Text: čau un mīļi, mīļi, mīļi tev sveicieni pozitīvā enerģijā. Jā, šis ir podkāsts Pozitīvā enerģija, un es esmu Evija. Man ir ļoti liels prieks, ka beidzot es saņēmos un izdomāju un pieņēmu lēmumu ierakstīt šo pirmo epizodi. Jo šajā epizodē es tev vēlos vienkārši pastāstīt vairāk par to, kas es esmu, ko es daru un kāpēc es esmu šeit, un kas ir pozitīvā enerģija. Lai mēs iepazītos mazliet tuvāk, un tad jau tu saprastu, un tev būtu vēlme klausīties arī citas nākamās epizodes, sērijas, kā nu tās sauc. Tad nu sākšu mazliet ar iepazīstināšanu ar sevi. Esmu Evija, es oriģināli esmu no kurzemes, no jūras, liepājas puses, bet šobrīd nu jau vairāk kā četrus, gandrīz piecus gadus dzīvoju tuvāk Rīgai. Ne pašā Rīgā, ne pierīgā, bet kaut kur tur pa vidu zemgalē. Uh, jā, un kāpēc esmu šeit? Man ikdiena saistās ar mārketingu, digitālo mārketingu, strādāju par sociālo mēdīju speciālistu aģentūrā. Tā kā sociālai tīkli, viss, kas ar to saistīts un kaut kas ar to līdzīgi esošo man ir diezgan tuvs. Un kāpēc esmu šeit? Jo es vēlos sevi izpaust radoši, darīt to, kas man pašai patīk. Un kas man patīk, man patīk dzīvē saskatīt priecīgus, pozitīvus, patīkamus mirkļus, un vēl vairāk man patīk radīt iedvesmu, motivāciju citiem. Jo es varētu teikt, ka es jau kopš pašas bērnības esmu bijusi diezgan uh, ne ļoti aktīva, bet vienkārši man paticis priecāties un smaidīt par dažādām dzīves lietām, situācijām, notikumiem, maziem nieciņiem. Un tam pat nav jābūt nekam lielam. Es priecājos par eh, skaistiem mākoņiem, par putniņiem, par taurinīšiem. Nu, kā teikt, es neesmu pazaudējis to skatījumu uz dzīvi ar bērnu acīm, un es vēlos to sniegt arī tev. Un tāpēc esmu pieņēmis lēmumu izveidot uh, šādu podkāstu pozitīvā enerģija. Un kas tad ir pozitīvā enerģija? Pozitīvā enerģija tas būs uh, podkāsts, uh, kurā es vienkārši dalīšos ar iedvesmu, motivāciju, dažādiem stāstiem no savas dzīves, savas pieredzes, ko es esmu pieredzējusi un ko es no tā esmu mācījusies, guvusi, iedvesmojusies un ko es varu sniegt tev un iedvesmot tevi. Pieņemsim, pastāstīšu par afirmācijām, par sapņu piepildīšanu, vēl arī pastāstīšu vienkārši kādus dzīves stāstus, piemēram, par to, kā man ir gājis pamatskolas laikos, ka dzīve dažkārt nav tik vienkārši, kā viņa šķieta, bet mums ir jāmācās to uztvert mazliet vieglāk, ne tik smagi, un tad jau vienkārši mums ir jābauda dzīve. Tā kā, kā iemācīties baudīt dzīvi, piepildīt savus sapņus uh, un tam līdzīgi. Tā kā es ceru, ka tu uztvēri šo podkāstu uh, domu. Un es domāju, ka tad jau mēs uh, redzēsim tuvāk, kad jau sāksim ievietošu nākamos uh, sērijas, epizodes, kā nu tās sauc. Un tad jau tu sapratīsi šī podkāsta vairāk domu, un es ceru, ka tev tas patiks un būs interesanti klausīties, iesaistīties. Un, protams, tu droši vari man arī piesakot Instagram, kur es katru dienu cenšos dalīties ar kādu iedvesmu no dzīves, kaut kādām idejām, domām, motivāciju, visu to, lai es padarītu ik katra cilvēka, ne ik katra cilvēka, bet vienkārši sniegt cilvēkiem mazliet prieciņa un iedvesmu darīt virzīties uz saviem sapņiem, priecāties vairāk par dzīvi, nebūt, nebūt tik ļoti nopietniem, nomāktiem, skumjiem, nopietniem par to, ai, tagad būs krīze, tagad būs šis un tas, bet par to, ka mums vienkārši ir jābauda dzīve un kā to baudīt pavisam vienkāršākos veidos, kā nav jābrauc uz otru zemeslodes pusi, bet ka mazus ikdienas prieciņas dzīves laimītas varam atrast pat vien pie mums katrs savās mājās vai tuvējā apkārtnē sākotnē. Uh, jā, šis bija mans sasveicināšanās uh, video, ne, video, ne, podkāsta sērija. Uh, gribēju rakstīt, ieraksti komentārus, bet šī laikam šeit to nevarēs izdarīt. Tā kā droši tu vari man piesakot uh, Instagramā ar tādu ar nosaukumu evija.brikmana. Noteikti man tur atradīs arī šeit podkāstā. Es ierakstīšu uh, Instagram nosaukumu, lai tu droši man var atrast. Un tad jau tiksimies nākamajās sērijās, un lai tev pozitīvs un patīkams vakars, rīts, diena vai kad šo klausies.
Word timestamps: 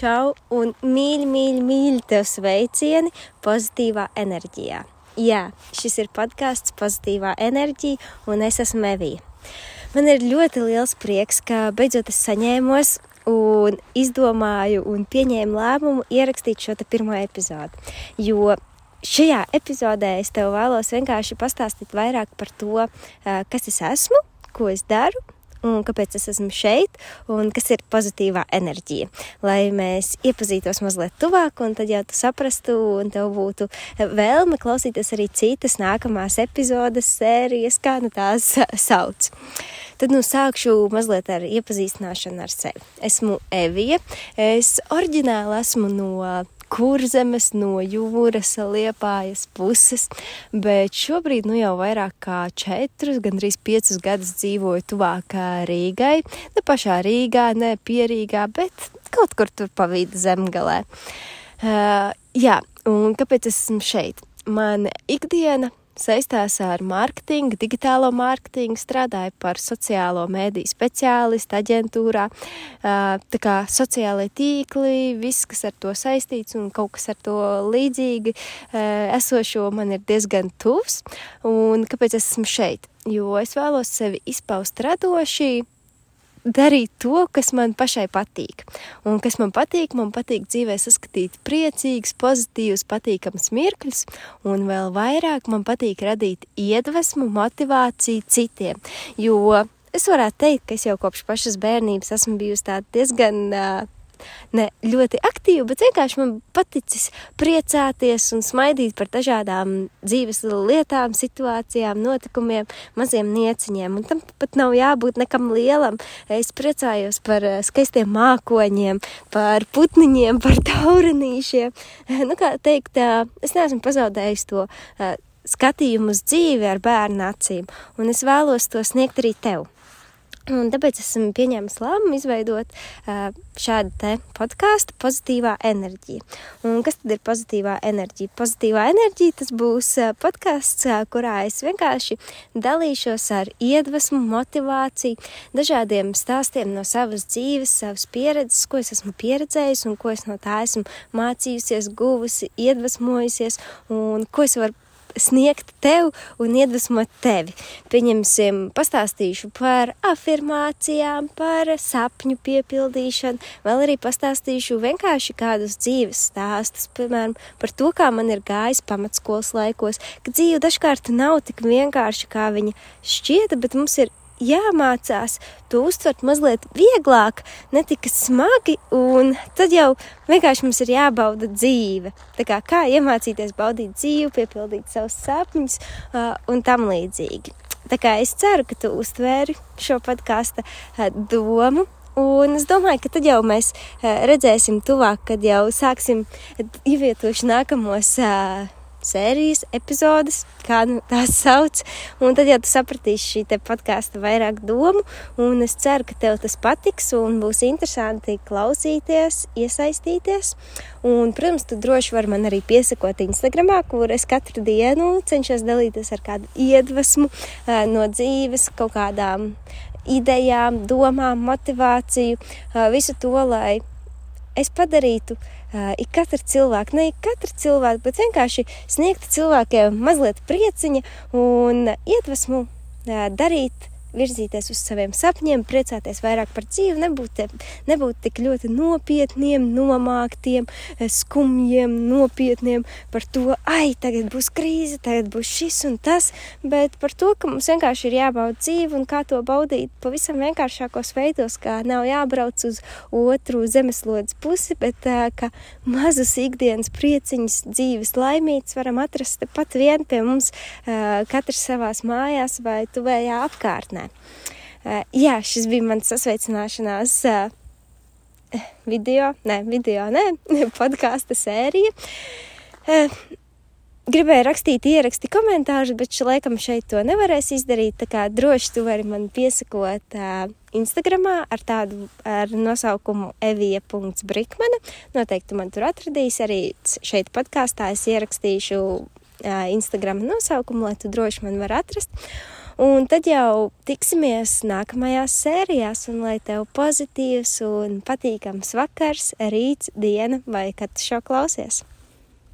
čau 0.00 0.32
un 0.54 0.72
mīļi, 0.82 1.26
mīļi, 1.28 1.66
mīļi 1.66 2.06
tev 2.10 2.24
sveicieni 2.28 3.12
pozitīvā 3.44 4.08
enerģijā. 4.18 4.84
Jā, 5.20 5.50
šis 5.76 5.98
ir 6.00 6.08
podkāsts 6.16 6.72
Pozitīvā 6.78 7.34
enerģija, 7.42 7.98
un 8.30 8.44
es 8.46 8.60
esmu 8.62 8.86
Evija. 8.94 9.20
Man 9.92 10.06
ir 10.08 10.22
ļoti 10.22 10.62
liels 10.64 10.94
prieks, 11.02 11.40
ka 11.42 11.68
beidzot 11.76 12.12
es 12.12 12.20
saņēmos 12.28 12.94
un 13.28 13.76
izdomāju 13.98 14.84
un 14.88 15.02
pieņēmu 15.10 15.58
lēmumu 15.58 16.06
ierakstīt 16.14 16.62
šo 16.62 16.76
pirmo 16.88 17.16
epizodi. 17.18 17.74
Jo 18.22 18.54
šajā 19.02 19.42
epizodē 19.56 20.14
es 20.22 20.30
tev 20.36 20.54
vēlos 20.54 20.94
vienkārši 20.94 21.36
pastāstīt 21.40 21.92
vairāk 21.96 22.32
par 22.38 22.54
to, 22.62 22.86
kas 23.24 23.68
es 23.68 23.82
esmu, 23.90 24.22
ko 24.56 24.70
es 24.72 24.86
daru 24.88 25.20
un 25.66 25.82
kāpēc 25.86 26.16
es 26.18 26.28
esmu 26.32 26.50
šeit, 26.54 27.00
un 27.30 27.50
kas 27.54 27.70
ir 27.74 27.84
pozitīvā 27.92 28.46
enerģija. 28.56 29.10
Lai 29.46 29.70
mēs 29.74 30.14
iepazītos 30.26 30.82
mazliet 30.84 31.14
tuvāk, 31.22 31.62
un 31.64 31.76
tad 31.78 31.90
jau 31.92 32.02
tu 32.06 32.16
saprastu, 32.16 32.76
un 33.00 33.12
tev 33.12 33.32
būtu 33.36 33.68
vēlme 33.98 34.60
klausīties 34.60 35.14
arī 35.16 35.28
citas 35.32 35.78
nākamās 35.82 36.38
epizodes, 36.42 37.08
sērijas, 37.20 37.80
kā 37.82 37.98
nu 38.04 38.12
tās 38.14 38.54
sauc. 38.88 39.30
Tad 40.00 40.14
nu 40.14 40.22
sākšu 40.24 40.86
mazliet 40.94 41.28
ar 41.28 41.44
iepazīstināšanu 41.44 42.40
ar 42.40 42.52
sevi. 42.52 42.80
Esmu 43.04 43.36
Evija, 43.52 43.98
es 44.40 44.78
oriģināli 44.88 45.58
esmu 45.60 45.90
no 45.92 46.14
kurzemes, 46.70 47.50
no 47.56 47.78
jūras, 47.82 48.54
liepājas 48.58 49.46
puses, 49.56 50.06
bet 50.52 50.94
šobrīd 50.96 51.48
nu 51.50 51.58
jau 51.58 51.74
vairāk 51.80 52.14
kā 52.22 52.40
četrus, 52.54 53.20
gandrīz 53.24 53.58
piecus 53.66 54.00
gadus 54.02 54.36
dzīvoju 54.40 54.86
tuvāk 54.94 55.36
Rīgai. 55.70 56.20
Ne 56.56 56.64
pašā 56.66 57.00
Rīgā, 57.06 57.50
ne 57.58 57.74
pierīgā, 57.76 58.46
bet 58.54 58.90
kaut 59.10 59.34
kur 59.38 59.50
tur 59.50 59.70
pa 59.74 59.88
vidu 59.90 60.18
zemgalē. 60.20 60.82
Uh, 61.60 62.14
jā, 62.38 62.60
un 62.88 63.16
kāpēc 63.18 63.50
esmu 63.50 63.82
šeit? 63.84 64.22
Man 64.48 64.88
ikdiena 65.10 65.68
saistās 66.00 66.58
ar 66.64 66.82
mārketingu, 66.86 67.58
digitālo 67.60 68.10
mārketingu, 68.14 68.78
strādāju 68.80 69.34
par 69.42 69.60
sociālo 69.60 70.26
mēdīju 70.30 70.70
speciālistu 70.72 71.58
aģentūrā. 71.60 72.26
Tā 72.82 73.40
kā 73.42 73.56
sociālai 73.70 74.28
tīkli, 74.34 75.16
viss, 75.20 75.48
kas 75.50 75.66
ar 75.70 75.76
to 75.82 75.94
saistīts 75.96 76.56
un 76.58 76.70
kaut 76.74 76.94
kas 76.96 77.10
ar 77.12 77.20
to 77.24 77.36
līdzīgi 77.70 78.34
esošo 79.16 79.68
man 79.74 79.96
ir 79.96 80.04
diezgan 80.08 80.52
tuvs. 80.60 81.02
Un 81.46 81.86
kāpēc 81.90 82.16
esmu 82.20 82.48
šeit? 82.48 82.88
Jo 83.08 83.36
es 83.40 83.54
vēlos 83.56 83.88
sevi 83.88 84.20
izpaust 84.28 84.80
radoši, 84.84 85.62
darīt 86.44 86.92
to, 87.02 87.26
kas 87.32 87.52
man 87.56 87.74
pašai 87.78 88.06
patīk. 88.12 88.64
Un 89.08 89.20
kas 89.22 89.38
man 89.40 89.52
patīk, 89.54 89.94
man 89.98 90.12
patīk 90.14 90.46
dzīvē 90.48 90.76
saskatīt 90.80 91.38
priecīgus, 91.46 92.14
pozitīvus, 92.20 92.86
patīkamus 92.88 93.50
mirkļus, 93.56 94.06
un 94.48 94.66
vēl 94.70 94.92
vairāk 94.96 95.50
man 95.52 95.66
patīk 95.68 96.04
radīt 96.06 96.48
iedvesmu, 96.60 97.28
motivāciju 97.34 98.26
citiem. 98.26 98.80
Jo 99.20 99.64
es 99.96 100.06
varētu 100.08 100.38
teikt, 100.44 100.66
ka 100.68 100.76
es 100.78 100.86
jau 100.86 100.96
kopš 101.00 101.24
pašas 101.28 101.58
bērnības 101.60 102.14
esmu 102.16 102.36
bijusi 102.40 102.80
diezgan 102.94 103.40
uh, 103.50 103.88
ne 104.56 104.68
ļoti 104.84 105.20
aktīva, 105.26 105.66
bet 105.70 105.84
vienkārši 105.84 106.20
man 106.20 106.34
paticis 106.56 107.08
priecāties 107.40 108.30
un 108.36 108.44
smaidīt 108.44 108.96
par 108.98 109.10
dažādām 109.12 109.88
dzīves 110.04 110.42
lietām, 110.50 111.14
situācijām, 111.16 112.02
notikumiem, 112.04 112.68
maziem 112.98 113.32
nieciņiem. 113.34 113.98
Un 114.00 114.06
tam 114.08 114.22
pat 114.42 114.58
nav 114.60 114.74
jābūt 114.76 115.20
nekam 115.20 115.50
lielam. 115.54 115.98
Es 116.28 116.52
priecājos 116.56 117.20
par 117.26 117.46
eh, 117.46 117.60
skaistiem 117.66 118.10
mākoņiem, 118.14 119.02
par 119.34 119.66
putniņiem, 119.74 120.42
par 120.42 120.60
taurinīšiem. 120.70 121.74
Nu, 122.30 122.36
kā 122.38 122.54
teikt, 122.62 122.98
es 123.42 123.54
neesmu 123.56 123.80
pazaudējis 123.84 124.46
to 124.50 124.66
skatījumu 125.48 126.14
uz 126.14 126.22
dzīvi 126.26 126.68
ar 126.68 126.80
bērnu 126.82 127.26
acīm, 127.30 127.68
un 127.98 128.12
es 128.12 128.24
vēlos 128.26 128.68
to 128.72 128.82
sniegt 128.86 129.20
arī 129.22 129.34
tev. 129.46 129.68
Un 130.48 130.70
tāpēc 130.72 130.98
esmu 131.02 131.34
pieņēmis 131.36 131.76
lēmumu 131.82 132.16
izveidot 132.16 132.72
uh, 132.72 133.28
šādu 133.60 134.14
podkāstu 134.34 134.94
pozitīvā 135.02 135.52
enerģija. 135.68 136.24
Un 136.66 136.80
kas 136.86 136.96
tad 137.02 137.12
ir 137.14 137.20
pozitīvā 137.28 137.76
enerģija? 137.86 138.32
Pozitīvā 138.40 138.86
enerģija 138.94 139.36
tas 139.42 139.52
būs 139.52 139.90
uh, 140.00 140.14
podkāsts, 140.18 140.88
uh, 140.88 141.04
kurā 141.12 141.42
es 141.46 141.60
vienkārši 141.66 142.16
dalīšos 142.56 143.28
ar 143.36 143.52
iedvesmu, 143.60 144.22
motivāciju, 144.32 145.20
dažādiem 145.56 146.14
stāstiem 146.18 146.72
no 146.74 146.86
savas 146.88 147.28
dzīves, 147.28 147.76
savas 147.84 148.08
pieredzes, 148.10 148.64
ko 148.70 148.80
es 148.80 148.94
esmu 148.96 149.12
pieredzējusi 149.20 149.90
un 149.92 150.00
ko 150.00 150.14
es 150.14 150.24
no 150.26 150.40
tā 150.40 150.62
esmu 150.64 150.86
mācījusies, 151.20 151.92
guvusi, 151.94 152.48
iedvesmojusies 152.56 153.60
un 153.92 154.24
ko 154.32 154.48
es 154.48 154.56
varu 154.58 154.74
sniegt 155.18 155.72
tev 155.82 156.10
un 156.40 156.54
iedvesmot 156.58 157.10
tevi. 157.24 157.54
Pieņemsim, 157.92 158.62
pastāstīšu 158.76 159.50
par 159.56 159.94
afirmācijām, 160.06 161.30
par 161.38 161.72
sapņu 161.80 162.38
piepildīšanu, 162.46 163.42
vēl 163.66 163.84
arī 163.86 163.96
pastāstīšu 164.00 164.80
vienkārši 164.82 165.36
kādus 165.40 165.78
dzīves 165.80 166.26
stāstus, 166.30 166.90
piemēram, 166.96 167.36
par 167.62 167.74
to, 167.74 167.90
kā 167.96 168.10
man 168.14 168.30
ir 168.32 168.44
gājis 168.46 168.84
pamatskolas 168.86 169.54
laikos, 169.56 170.00
ka 170.24 170.34
dzīve 170.34 170.62
dažkārt 170.62 171.12
nav 171.14 171.40
tik 171.48 171.64
vienkārši, 171.66 172.30
kā 172.30 172.50
viņa 172.54 172.76
šķieta, 173.02 173.60
bet 173.60 173.78
mums 173.78 173.98
ir 174.02 174.14
jāmācās 174.40 175.38
to 175.70 175.84
uztvert 175.88 176.24
mazliet 176.26 176.64
vieglāk, 176.76 177.44
ne 177.72 177.82
tik 177.86 178.08
smagi, 178.10 178.76
un 178.94 179.34
tad 179.58 179.74
jau 179.74 179.92
vienkārši 180.30 180.66
mums 180.66 180.80
ir 180.84 180.94
jābauda 180.96 181.50
dzīve. 181.52 182.14
Tā 182.38 182.46
kā, 182.48 182.60
kā 182.64 182.82
iemācīties 182.96 183.54
baudīt 183.58 183.94
dzīvi, 183.98 184.32
piepildīt 184.40 184.90
savus 184.90 185.16
sapņus 185.24 185.78
uh, 185.80 186.34
un 186.50 186.64
tam 186.66 186.88
līdzīgi. 186.90 187.54
Tā 187.90 187.98
kā 188.00 188.18
es 188.22 188.34
ceru, 188.38 188.66
ka 188.68 188.76
tu 188.78 188.92
uztvēri 189.00 189.56
šo 189.80 190.00
podkāstu 190.04 190.64
uh, 190.64 191.08
domu. 191.10 191.86
Un 192.20 192.56
es 192.58 192.66
domāju, 192.68 193.04
ka 193.04 193.14
tad 193.16 193.28
jau 193.28 193.38
mēs 193.46 193.70
uh, 193.72 194.26
redzēsim 194.28 194.82
tuvāk, 194.84 195.22
kad 195.30 195.46
jau 195.46 195.62
sāksim 195.74 196.26
ievietošu 196.84 197.48
nākamos 197.48 198.16
uh, 198.20 198.68
sērijas, 199.06 199.64
epizodes, 199.76 200.42
kā 200.66 200.82
nu 200.88 201.00
tās 201.10 201.32
sauc. 201.40 201.82
Un 202.20 202.36
tad 202.38 202.50
jau 202.50 202.58
tu 202.62 202.70
sapratīsi 202.70 203.32
šī 203.34 203.58
podkāsta 203.66 204.20
vairāk 204.22 204.62
domu, 204.66 205.02
un 205.40 205.64
es 205.64 205.76
ceru, 205.80 206.06
ka 206.08 206.16
tev 206.20 206.38
tas 206.42 206.56
patiks 206.60 207.12
un 207.16 207.40
būs 207.42 207.62
interesanti 207.66 208.38
klausīties, 208.48 209.46
iesaistīties. 209.58 210.54
Un, 211.06 211.34
protams, 211.36 211.64
tu 211.68 211.78
droši 211.80 212.16
vari 212.16 212.32
man 212.32 212.48
arī 212.48 212.60
piesakot 212.66 213.22
Instagram, 213.24 213.72
kur 213.88 214.10
es 214.12 214.26
katru 214.28 214.64
dienu 214.64 215.12
cenšos 215.26 215.64
dalīties 215.66 216.12
ar 216.16 216.24
kādu 216.24 216.50
iedvesmu 216.60 217.30
no 217.92 218.08
dzīves, 218.10 218.70
kaut 218.76 218.96
kādām 218.96 219.54
idejām, 220.10 220.84
domām, 220.90 221.42
motivāciju, 221.46 222.40
visu 222.92 223.14
to, 223.20 223.36
lai 223.48 223.80
es 224.58 224.70
padarītu 224.74 225.36
ik 225.72 226.10
katra 226.12 226.40
cilvēka, 226.52 226.96
ne 226.96 227.10
ik 227.10 227.20
katra 227.24 227.52
cilvēka, 227.62 228.02
bet 228.04 228.18
vienkārši 228.22 228.66
sniegt 228.90 229.28
cilvēkiem 229.34 230.00
mazliet 230.02 230.42
prieciņa 230.50 231.02
un 231.36 231.92
iedvesmu 231.94 232.66
darīt 233.38 233.90
virzīties 234.16 234.70
uz 234.72 234.80
saviem 234.80 235.14
sapņiem, 235.16 235.64
priecāties 235.68 236.22
vairāk 236.24 236.50
par 236.54 236.66
dzīvi, 236.68 236.98
nebūt, 237.04 237.42
nebūt 237.90 238.20
tik 238.26 238.40
ļoti 238.42 238.70
nopietniem, 238.72 239.68
nomāktiem, 239.76 240.68
skumjiem, 241.00 241.94
nopietniem 242.10 242.84
par 243.12 243.26
to, 243.26 243.56
ai, 243.68 243.94
tagad 244.00 244.30
būs 244.32 244.50
krīze, 244.54 245.00
tagad 245.02 245.30
būs 245.32 245.50
šis 245.50 245.82
un 245.88 245.98
tas, 246.02 246.30
bet 246.62 246.96
par 247.02 247.14
to, 247.14 247.32
ka 247.38 247.50
mums 247.50 247.70
vienkārši 247.70 248.08
ir 248.10 248.18
jābauda 248.20 248.58
dzīve 248.58 248.98
un 248.98 249.06
kā 249.08 249.22
to 249.28 249.40
baudīt 249.46 249.92
pavisam 250.02 250.40
vienkāršākos 250.42 251.14
veidos, 251.16 251.58
kā 251.60 251.80
nav 251.86 252.06
jābrauc 252.08 252.64
uz 252.68 252.80
otru 253.14 253.64
zemeslodes 253.70 254.36
pusi, 254.40 254.76
bet 254.80 255.06
ka 255.36 255.50
mazus 255.88 256.34
ikdienas 256.40 256.90
prieciņas 256.94 257.62
dzīves 257.68 258.16
laimītas 258.18 258.78
varam 258.78 259.00
atrast 259.02 259.44
pat 259.54 259.76
vien 259.78 260.04
pie 260.08 260.22
mums 260.26 260.50
katrs 261.30 261.62
savās 261.70 262.04
mājās 262.06 262.60
vai 262.64 262.82
tuvējā 262.94 263.42
apkārtnē 263.46 263.99
sākotnē. 264.00 264.08
Uh, 264.80 265.02
jā, 265.12 265.40
šis 265.44 265.68
bija 265.68 265.84
mans 265.84 266.08
sasveicināšanās 266.08 267.18
uh, 267.28 267.50
video, 268.88 269.34
ne, 269.44 269.62
video, 269.66 270.08
ne, 270.10 270.32
podkāsta 270.78 271.36
sērija. 271.36 271.92
Uh, 272.88 273.12
gribēju 274.10 274.46
rakstīt, 274.48 274.86
ieraksti 274.88 275.28
komentārus, 275.30 275.92
bet 275.98 276.16
šī 276.16 276.26
laikam 276.30 276.56
šeit 276.58 276.88
to 276.88 277.02
nevarēs 277.04 277.52
izdarīt. 277.58 277.98
Tā 278.00 278.08
kā 278.08 278.24
droši 278.32 278.72
tu 278.72 278.86
vari 278.86 279.04
man 279.04 279.28
piesakot 279.28 280.16
uh, 280.16 280.48
Instagramā 280.72 281.42
ar 281.50 281.64
tādu 281.66 282.08
ar 282.24 282.48
nosaukumu 282.48 283.34
evija.brikmana. 283.44 284.80
Noteikti 285.12 285.58
man 285.58 285.68
tur 285.74 285.90
atradīs 285.90 286.40
arī 286.40 286.72
šeit 286.88 287.28
podkāstā. 287.36 287.92
Es 287.92 288.06
ierakstīšu 288.08 288.80
uh, 288.80 289.68
Instagram 289.76 290.24
nosaukumu, 290.24 290.88
lai 290.88 290.96
tu 290.96 291.12
droši 291.12 291.44
man 291.44 291.60
var 291.60 291.82
atrast. 291.82 292.08
Un 292.80 293.04
tad 293.04 293.26
jau 293.28 293.68
tiksimies 293.84 294.62
nākamajās 294.64 295.34
sērijās, 295.42 296.06
un 296.08 296.22
lai 296.24 296.38
tev 296.40 296.62
pozitīvs 296.72 297.58
un 297.66 297.98
patīkams 298.00 298.72
vakars, 298.78 299.26
rīts, 299.52 299.92
diena 299.92 300.38
vai 300.48 300.70
kad 300.72 300.96
šo 300.96 301.18
klausies. 301.20 301.82